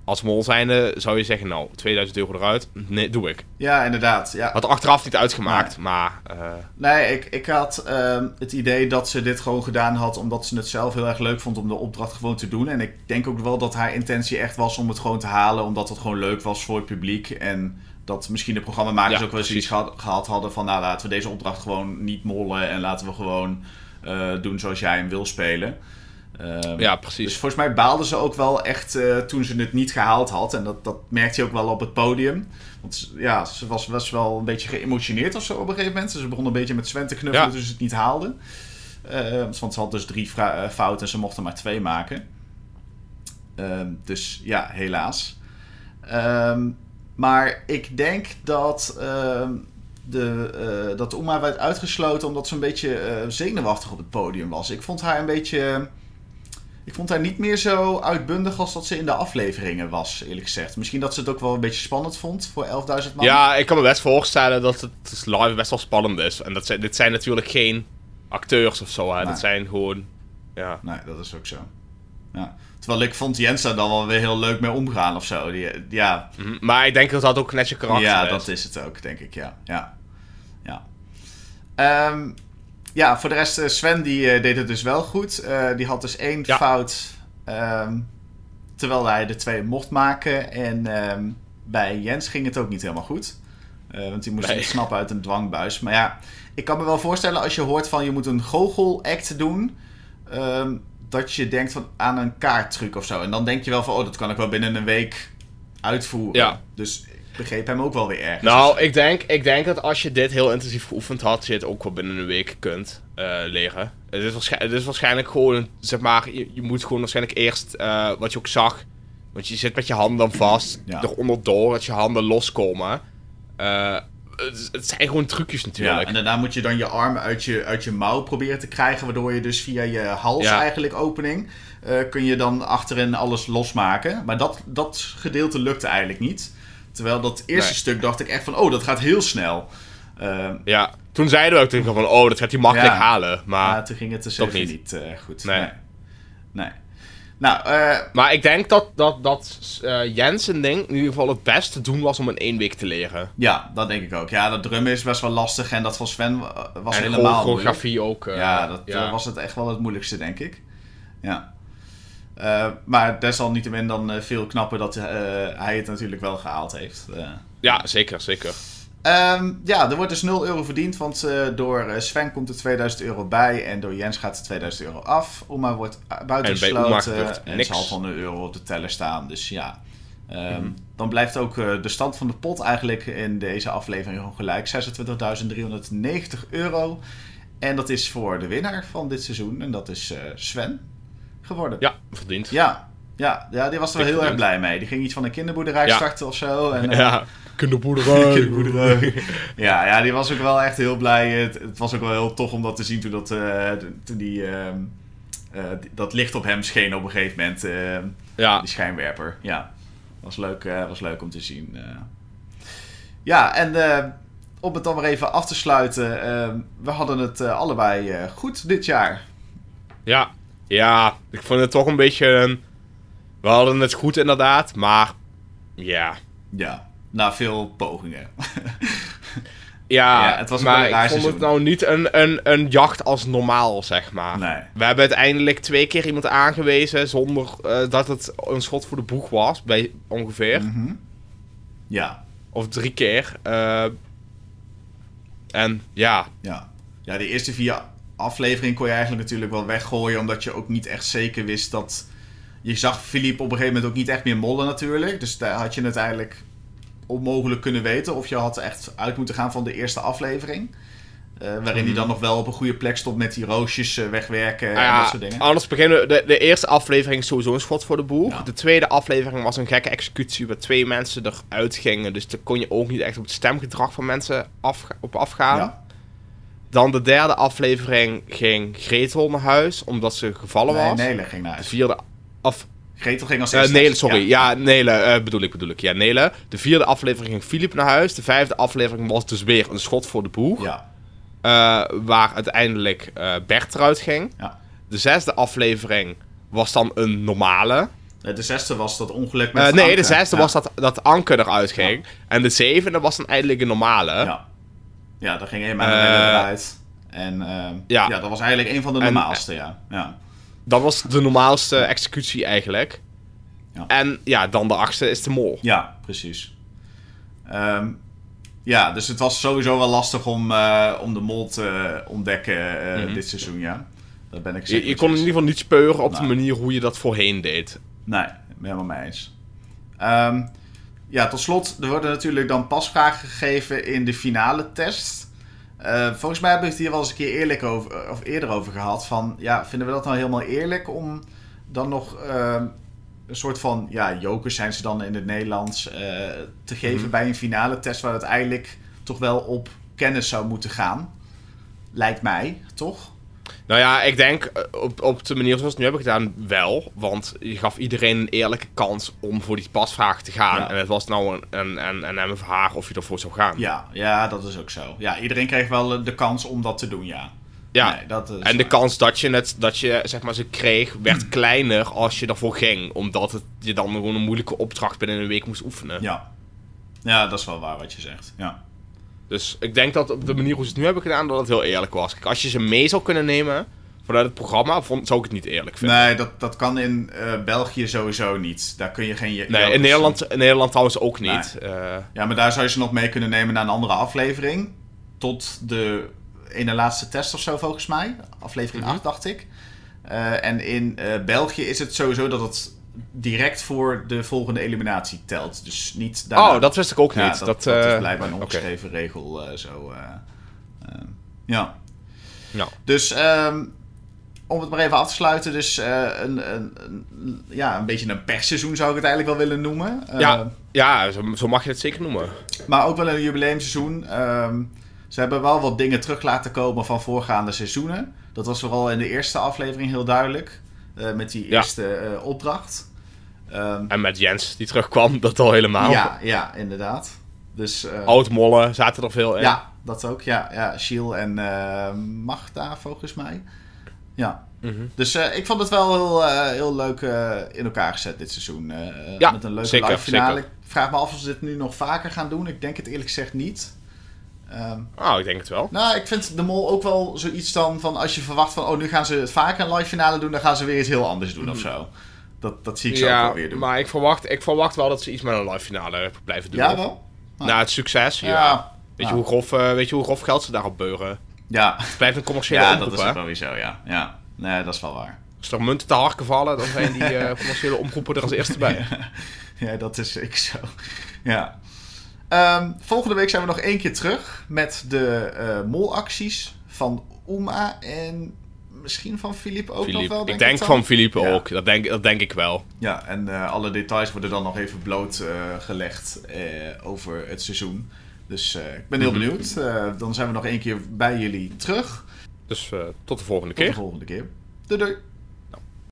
[0.06, 2.68] als mol zijnde zou je zeggen, nou, 2000 euro eruit.
[2.72, 3.44] Nee, doe ik.
[3.56, 4.32] ja, inderdaad.
[4.32, 4.50] Ja.
[4.52, 6.20] Had achteraf niet uitgemaakt, maar...
[6.24, 6.36] eh,
[6.74, 10.56] Nee, ik, ik had ehm, het idee dat ze dit gewoon gedaan had omdat ze
[10.56, 12.68] het zelf heel erg leuk vond om de opdracht gewoon te doen.
[12.68, 15.64] En ik denk ook wel dat haar intentie echt was om het gewoon te halen,
[15.64, 17.30] omdat het gewoon leuk was voor het publiek.
[17.30, 20.80] En dat misschien de programmamakers Ja, ook wel eens iets gehad, gehad hadden van, nou
[20.80, 23.62] laten we deze opdracht gewoon niet mollen en laten we gewoon
[24.02, 25.76] eh, doen zoals jij hem wil spelen.
[26.38, 27.24] Ehm, ja, precies.
[27.24, 30.54] dus volgens mij baalden ze ook wel echt eh, toen ze het niet gehaald had.
[30.54, 32.48] En dat, dat merkte je ook wel op het podium.
[32.80, 36.10] Want ja, ze was, was wel een beetje geëmotioneerd of zo op een gegeven moment.
[36.12, 37.52] Ze begon een beetje met Sven te knuffelen Ja.
[37.52, 38.34] toen ze het niet haalde.
[39.02, 42.28] Eh, want ze had dus drie eh, fouten en ze mochten maar twee maken.
[43.54, 45.38] Ehm, dus ja, helaas.
[46.00, 46.68] Ehm,
[47.14, 49.52] maar ik denk dat, ehm,
[50.04, 50.50] de,
[50.90, 54.70] eh, dat Uma werd uitgesloten omdat ze een beetje zenuwachtig op het podium was.
[54.70, 55.88] Ik vond haar een beetje.
[56.86, 60.46] Ik vond haar niet meer zo uitbundig als dat ze in de afleveringen was, eerlijk
[60.46, 60.76] gezegd.
[60.76, 63.24] Misschien dat ze het ook wel een beetje spannend vond voor 11.000 man.
[63.24, 66.42] Ja, ik kan me best voorstellen dat het live best wel spannend is.
[66.42, 67.86] En dat zijn, dit zijn natuurlijk geen
[68.28, 69.10] acteurs of zo.
[69.10, 69.16] Hè.
[69.16, 69.26] Nee.
[69.26, 70.04] Dit zijn gewoon.
[70.54, 70.78] Ja.
[70.82, 71.56] Nee, dat is ook zo.
[72.32, 72.56] Ja.
[72.78, 75.50] Terwijl ik vond Jens daar dan wel weer heel leuk mee omgaan of zo.
[75.50, 76.56] Die, ja, Mhm.
[76.60, 78.30] Maar ik denk dat dat ook net je karakter ja, is.
[78.30, 79.34] dat is het ook, denk ik.
[79.34, 79.96] Ja, ja.
[80.64, 80.86] ja.
[81.74, 82.30] Ehm,
[82.96, 85.38] ja, voor de rest, eh, Sven die eh, deed het dus wel goed.
[85.38, 86.56] Eh, die had dus één Ja.
[86.56, 87.06] fout
[87.44, 87.98] ehm,
[88.76, 90.52] terwijl hij de twee mocht maken.
[90.52, 91.30] En ehm,
[91.64, 93.36] bij Jens ging het ook niet helemaal goed.
[93.90, 94.62] Want die moest Nee.
[94.62, 95.80] snappen uit een dwangbuis.
[95.80, 96.18] Maar ja,
[96.54, 99.76] ik kan me wel voorstellen als je hoort van je moet een goochel-act doen...
[100.30, 100.76] ehm,
[101.08, 103.22] dat je denkt van, aan een kaarttruc of zo.
[103.22, 105.30] En dan denk je wel van, oh, dat kan ik wel binnen een week
[105.80, 106.40] uitvoeren.
[106.40, 106.60] Ja.
[106.74, 107.04] Dus
[107.36, 108.42] begreep hem ook wel weer ergens.
[108.42, 111.64] Nou, ik denk, ik denk dat als je dit heel intensief geoefend had, je het
[111.64, 113.92] ook wel binnen een week kunt eh, leren.
[114.10, 117.74] Het is, waarschijn- het is waarschijnlijk gewoon, zeg maar, je, je moet gewoon waarschijnlijk eerst,
[117.74, 118.84] eh, wat je ook zag,
[119.32, 121.02] want je zit met je handen dan vast, Ja.
[121.02, 123.00] eronder door, dat je handen loskomen.
[123.56, 123.96] Eh,
[124.36, 126.08] het, het zijn gewoon trucjes ja, natuurlijk.
[126.08, 129.04] en daarna moet je dan je arm uit je, uit je mouw proberen te krijgen,
[129.04, 130.60] waardoor je dus via je hals Ja.
[130.60, 131.48] eigenlijk opening,
[131.82, 134.22] eh, kun je dan achterin alles losmaken.
[134.26, 136.54] Maar dat, dat gedeelte lukte eigenlijk niet.
[136.96, 137.78] Terwijl dat eerste Nee.
[137.78, 139.68] stuk dacht ik echt van, oh, dat gaat heel snel.
[140.18, 142.98] Eh, Ja, toen zeiden we ook tegen van, oh, dat gaat hij makkelijk Ja.
[142.98, 143.42] halen.
[143.44, 144.92] Maar, maar toen ging het dus niet, niet.
[144.92, 145.44] eh, goed.
[145.44, 145.58] Nee.
[145.60, 145.68] Nee.
[146.52, 146.68] nee.
[147.38, 151.28] Nou, eh, maar ik denk dat, dat, dat eh, Jens een ding in ieder geval
[151.28, 153.30] het beste te doen was om in één week te leren.
[153.36, 154.28] ja, dat denk ik ook.
[154.30, 156.38] Ja, dat drummen is best wel lastig en dat van Sven
[156.82, 157.36] was en helemaal moeilijk.
[157.42, 158.24] choreografie ook.
[158.36, 160.62] Ja, dat was het echt wel het moeilijkste, denk ik.
[161.22, 161.52] Ja.
[162.36, 165.04] Eh, maar desalniettemin dan eh, veel knapper dat eh,
[165.54, 167.06] hij het natuurlijk wel gehaald heeft.
[167.60, 168.54] Ja, zeker, zeker.
[169.02, 173.24] ehm, ja, er wordt dus 0 euro verdiend, want door Sven komt er 2000 euro
[173.24, 175.44] bij en door Jens gaat er 2000 euro af.
[175.46, 178.90] Oma wordt uh, En bij buitengesloten en, ze had van een euro op de teller
[178.90, 179.28] staan.
[179.28, 179.82] Dus ja,
[180.28, 180.70] Ehm, Mhm.
[180.96, 184.66] dan blijft ook de stand van de pot eigenlijk in deze aflevering gewoon gelijk.
[184.68, 187.00] 26.390 euro.
[187.58, 189.62] En dat is voor de winnaar van dit seizoen.
[189.62, 190.80] En dat is Sven
[191.46, 191.76] geworden.
[191.80, 192.48] Ja, verdiend.
[192.48, 194.78] Ja, ja, ja, die was er wel heel erg blij mee.
[194.78, 195.96] Die ging iets van een kinderboerderij Ja.
[195.96, 196.70] starten of zo.
[196.70, 197.24] En, eh, Ja,
[197.56, 198.32] kinderboerderij.
[198.34, 199.14] kinderboerderij.
[199.56, 201.30] ja, ja, die was ook wel echt heel blij.
[201.30, 203.70] Het, het was ook wel heel tof om dat te zien toen, dat, eh,
[204.04, 204.76] toen die, ehm,
[205.50, 207.64] eh, die- dat licht op hem scheen op een gegeven moment.
[207.64, 207.98] eh,
[208.34, 209.36] Ja, die schijnwerper.
[209.40, 209.72] Ja,
[210.20, 211.70] was leuk, eh, was leuk om te zien.
[211.74, 211.82] eh.
[213.22, 214.04] Ja, en eh,
[214.60, 216.22] om het dan maar even af te sluiten.
[216.22, 216.48] eh,
[216.80, 219.22] we hadden het eh, allebei eh, goed dit jaar.
[220.04, 220.30] ja,
[220.66, 222.62] ja, ik vond het toch een beetje een...
[223.40, 225.12] We hadden het goed inderdaad, maar...
[225.74, 226.14] Ja,
[226.50, 228.28] Ja, na veel pogingen.
[229.86, 233.04] ja, Ja, het was maar een ik vond het nou niet een, een, een jacht
[233.04, 234.38] als normaal, zeg maar.
[234.38, 234.62] Nee.
[234.74, 239.02] We hebben uiteindelijk twee keer iemand aangewezen zonder eh, dat het een schot voor de
[239.02, 240.62] boeg was, bij ongeveer.
[240.62, 240.92] Mhm.
[241.86, 243.36] Ja, Of drie keer.
[243.42, 243.84] eh,
[245.50, 246.68] en ja, ja.
[247.02, 247.82] Ja, de eerste vier
[248.16, 250.20] afleveringen kon je eigenlijk natuurlijk wel weggooien.
[250.20, 252.06] Omdat je ook niet echt zeker wist dat...
[252.62, 255.20] Je zag Philippe op een gegeven moment ook niet echt meer mollen natuurlijk.
[255.20, 256.42] Dus daar had je het eigenlijk
[257.06, 258.14] onmogelijk kunnen weten.
[258.14, 260.70] Of je had echt uit moeten gaan van de eerste aflevering.
[261.38, 264.08] Eh, waarin hij dan nog wel op een goede plek stond met die roosjes eh,
[264.08, 265.38] wegwerken en Nou dat soort dingen.
[265.38, 266.06] anders beginnen we...
[266.06, 268.32] De, de eerste aflevering is sowieso een schot voor de boeg.
[268.32, 268.42] Ja.
[268.42, 272.12] De tweede aflevering was een gekke executie waar twee mensen eruit gingen.
[272.12, 275.58] Dus daar kon je ook niet echt op het stemgedrag van mensen af, op afgaan.
[275.58, 275.84] Ja.
[276.70, 280.98] Dan de derde aflevering ging Gretel naar huis, omdat ze gevallen Nee, was.
[280.98, 281.68] Nele ging naar De huis.
[281.68, 281.98] vierde...
[282.42, 283.74] Of, Gretel ging als eh eerste.
[283.76, 284.28] Nele, sorry.
[284.28, 285.80] Ja, Nele eh, bedoel ik, bedoel ik.
[285.80, 286.32] Ja, Nele.
[286.48, 288.14] De vierde aflevering ging Filip naar huis.
[288.14, 290.62] De vijfde aflevering was dus weer een schot voor de boeg.
[290.62, 290.90] Ja,
[291.40, 293.12] eh, waar uiteindelijk
[293.46, 294.32] Bert eruit ging.
[294.38, 294.58] ja.
[294.88, 296.16] De zesde aflevering
[296.50, 297.88] was dan een normale.
[298.20, 299.96] De zesde was dat ongeluk met Eh, nee, Anke.
[299.96, 300.42] de zesde Ja.
[300.42, 302.04] was dat, dat Anke eruit ging.
[302.28, 304.12] En de zevende was dan eindelijk een normale.
[304.12, 304.46] Ja.
[305.18, 305.94] Ja, daar ging helemaal Eh,
[306.28, 306.78] eruit.
[307.10, 308.08] En ehm, ja.
[308.08, 308.20] ja.
[308.20, 309.78] dat was eigenlijk een van de En- normaalste, ja.
[309.90, 310.16] ja.
[310.64, 313.00] Dat was de normaalste executie eigenlijk.
[313.74, 313.84] Ja.
[313.86, 315.58] En ja, dan de achtste is de mol.
[315.62, 316.54] Ja, precies.
[317.48, 317.88] Ehm,
[318.62, 323.02] ja, dus het was sowieso wel lastig om, eh, om de mol te ontdekken eh,
[323.04, 323.14] Mhm.
[323.14, 323.86] dit seizoen, ja.
[324.30, 326.54] Dat ben ik Je, zeker je kon in ieder geval niet speuren op de manier
[326.54, 327.80] hoe je dat voorheen deed.
[328.04, 328.26] Nee,
[328.62, 329.34] helemaal mee eens.
[329.96, 330.42] Ehm,
[331.08, 335.28] ja, tot slot, er worden natuurlijk dan pasvragen gegeven in de finale test.
[335.76, 338.48] Eh, volgens mij hebben we het hier wel eens een keer eerlijk over, of eerder
[338.48, 339.06] over gehad.
[339.06, 341.22] Van, ja, vinden we dat nou helemaal eerlijk om
[341.70, 342.66] dan nog ehm,
[343.26, 345.98] een soort van, ja, jokers zijn ze dan in het Nederlands, eh,
[346.64, 347.10] te geven Mhm.
[347.10, 351.10] bij een finale test waar het eigenlijk toch wel op kennis zou moeten gaan.
[351.92, 353.10] Lijkt mij, toch?
[353.66, 356.34] Nou ja, ik denk eh, op, op de manier zoals we het nu hebben gedaan
[356.48, 356.92] wel.
[356.94, 360.58] Want je gaf iedereen een eerlijke kans om voor die pasvraag te gaan.
[360.58, 360.70] Ja.
[360.70, 362.36] En het was nou een, een, een, een
[362.74, 363.58] of je ervoor zou gaan.
[363.58, 364.94] Ja, ja, dat is ook zo.
[364.98, 367.30] Ja, iedereen kreeg wel eh, de kans om dat te doen, ja.
[367.72, 367.94] Ja.
[367.94, 371.28] Nee, dat En de kans dat je, het, dat je zeg maar, ze kreeg, werd
[371.38, 372.92] kleiner als je ervoor ging.
[372.92, 376.02] Omdat het, je dan gewoon een moeilijke opdracht binnen een week moest oefenen.
[376.02, 376.32] Ja.
[377.02, 378.34] ja, dat is wel waar wat je zegt.
[378.36, 378.64] Ja.
[379.28, 381.48] Dus ik denk dat op de manier hoe ze het nu hebben gedaan, dat het
[381.48, 382.12] heel eerlijk was.
[382.12, 383.66] Kijk, als je ze mee zou kunnen nemen
[384.04, 385.96] vanuit het programma, vond, zou ik het niet eerlijk vinden.
[385.96, 388.74] Nee, dat, dat kan in eh, België sowieso niet.
[388.78, 389.34] Daar kun je geen...
[389.34, 391.58] je- Nee, in Nederland, in Nederland trouwens ook niet.
[391.62, 391.70] Eh,
[392.12, 394.72] Ja, maar daar zou je ze nog mee kunnen nemen naar een andere aflevering.
[395.18, 396.08] Tot de
[396.48, 398.16] ene laatste test of zo, volgens mij.
[398.38, 398.94] Aflevering Mhm.
[398.94, 399.46] 8, dacht ik.
[400.02, 402.70] Eh, en in België is het sowieso dat het
[403.12, 405.64] direct voor de volgende eliminatie telt.
[405.64, 406.54] Dus niet daarna.
[406.54, 407.38] oh, dat wist ik ook Ja, niet.
[407.38, 409.90] dat, dat, dat is eh, blijkbaar een ongeschreven regel eh, zo.
[409.92, 410.94] eh,
[411.46, 411.76] ja.
[412.50, 413.64] Nou, Dus ehm,
[414.46, 415.52] om het maar even af te sluiten.
[415.52, 419.62] Dus een, een, een- ja, een beetje een persseizoen zou ik het eigenlijk wel willen
[419.62, 420.02] noemen.
[420.18, 422.28] Ja, ja zo, zo mag je het zeker noemen.
[422.66, 424.06] maar ook wel een jubileumseizoen.
[424.06, 424.62] Ehm,
[425.08, 428.14] ze hebben wel wat dingen terug laten komen van voorgaande seizoenen.
[428.32, 430.60] Dat was vooral in de eerste aflevering heel duidelijk.
[430.96, 432.90] Eh, met die eerste eh, opdracht.
[433.48, 435.90] Ehm, En met Jens die terugkwam, dat al helemaal.
[435.90, 437.10] ja, ja, inderdaad.
[437.54, 439.42] Dus, eh, Oud-mollen zaten er veel in.
[439.42, 440.22] ja, dat ook.
[440.22, 441.34] Ja, ja Shiel en
[442.24, 443.42] Magda volgens mij.
[444.14, 444.44] Ja.
[444.60, 444.86] Mhm.
[444.94, 447.00] Dus ik vond het wel heel, heel leuk
[447.52, 448.72] in elkaar gezet dit seizoen.
[449.18, 450.34] Ja, met een leuke zeker, live finale.
[450.34, 450.50] zeker.
[450.62, 452.46] Ik vraag me af of ze dit nu nog vaker gaan doen.
[452.46, 453.76] Ik denk het eerlijk gezegd niet.
[454.50, 455.68] Ehm, Oh, ik denk het wel.
[455.70, 458.78] nou, ik vind de mol ook wel zoiets dan van als je verwacht van oh,
[458.78, 461.08] nu gaan ze het vaker een live finale doen, dan gaan ze weer iets heel
[461.08, 461.88] anders doen of zo.
[462.40, 463.18] Dat, dat zie ik zo ook Mhm.
[463.20, 463.58] Ja, wel weer doen.
[463.58, 466.60] maar ik verwacht, ik verwacht wel dat ze iets met een live finale blijven doen.
[466.60, 467.04] ja, wel?
[467.38, 468.28] Na het succes, ja.
[468.28, 468.72] Ja.
[468.96, 469.12] Weet, Ja.
[469.12, 471.18] je hoe grof, eh, weet je hoe grof geld ze daarop beuren?
[471.48, 473.80] Ja, Het blijft een commerciële ja omroep, dat is ook wel weer zo, ja.
[473.84, 474.18] ja.
[474.34, 475.18] Nee, dat is wel waar.
[475.38, 478.58] Als er munten te harken vallen, dan zijn die eh, commerciële omroepen er als eerste
[478.58, 478.86] bij.
[479.58, 480.58] Ja, dat is zeker zo.
[481.24, 481.58] Ja.
[482.28, 487.80] Ehm, volgende week zijn we nog één keer terug met de eh, molacties van Uma
[487.80, 488.34] en
[488.82, 490.28] misschien van Philippe ook nog wel.
[490.28, 491.32] ik denk van Philippe Ja.
[491.32, 491.48] ook.
[491.48, 492.64] Dat denk, dat denk ik wel.
[492.78, 496.40] Ja, en eh, alle details worden dan nog even blootgelegd gelegd eh,
[496.88, 497.90] over het seizoen.
[498.26, 499.18] Dus ik ben heel Mhm.
[499.20, 499.54] benieuwd.
[499.98, 502.04] Dan zijn we nog één keer bij jullie terug.
[502.46, 502.70] Dus
[503.04, 503.80] tot de volgende Tot de keer.
[503.80, 504.26] volgende keer.
[504.66, 504.96] Doei doei.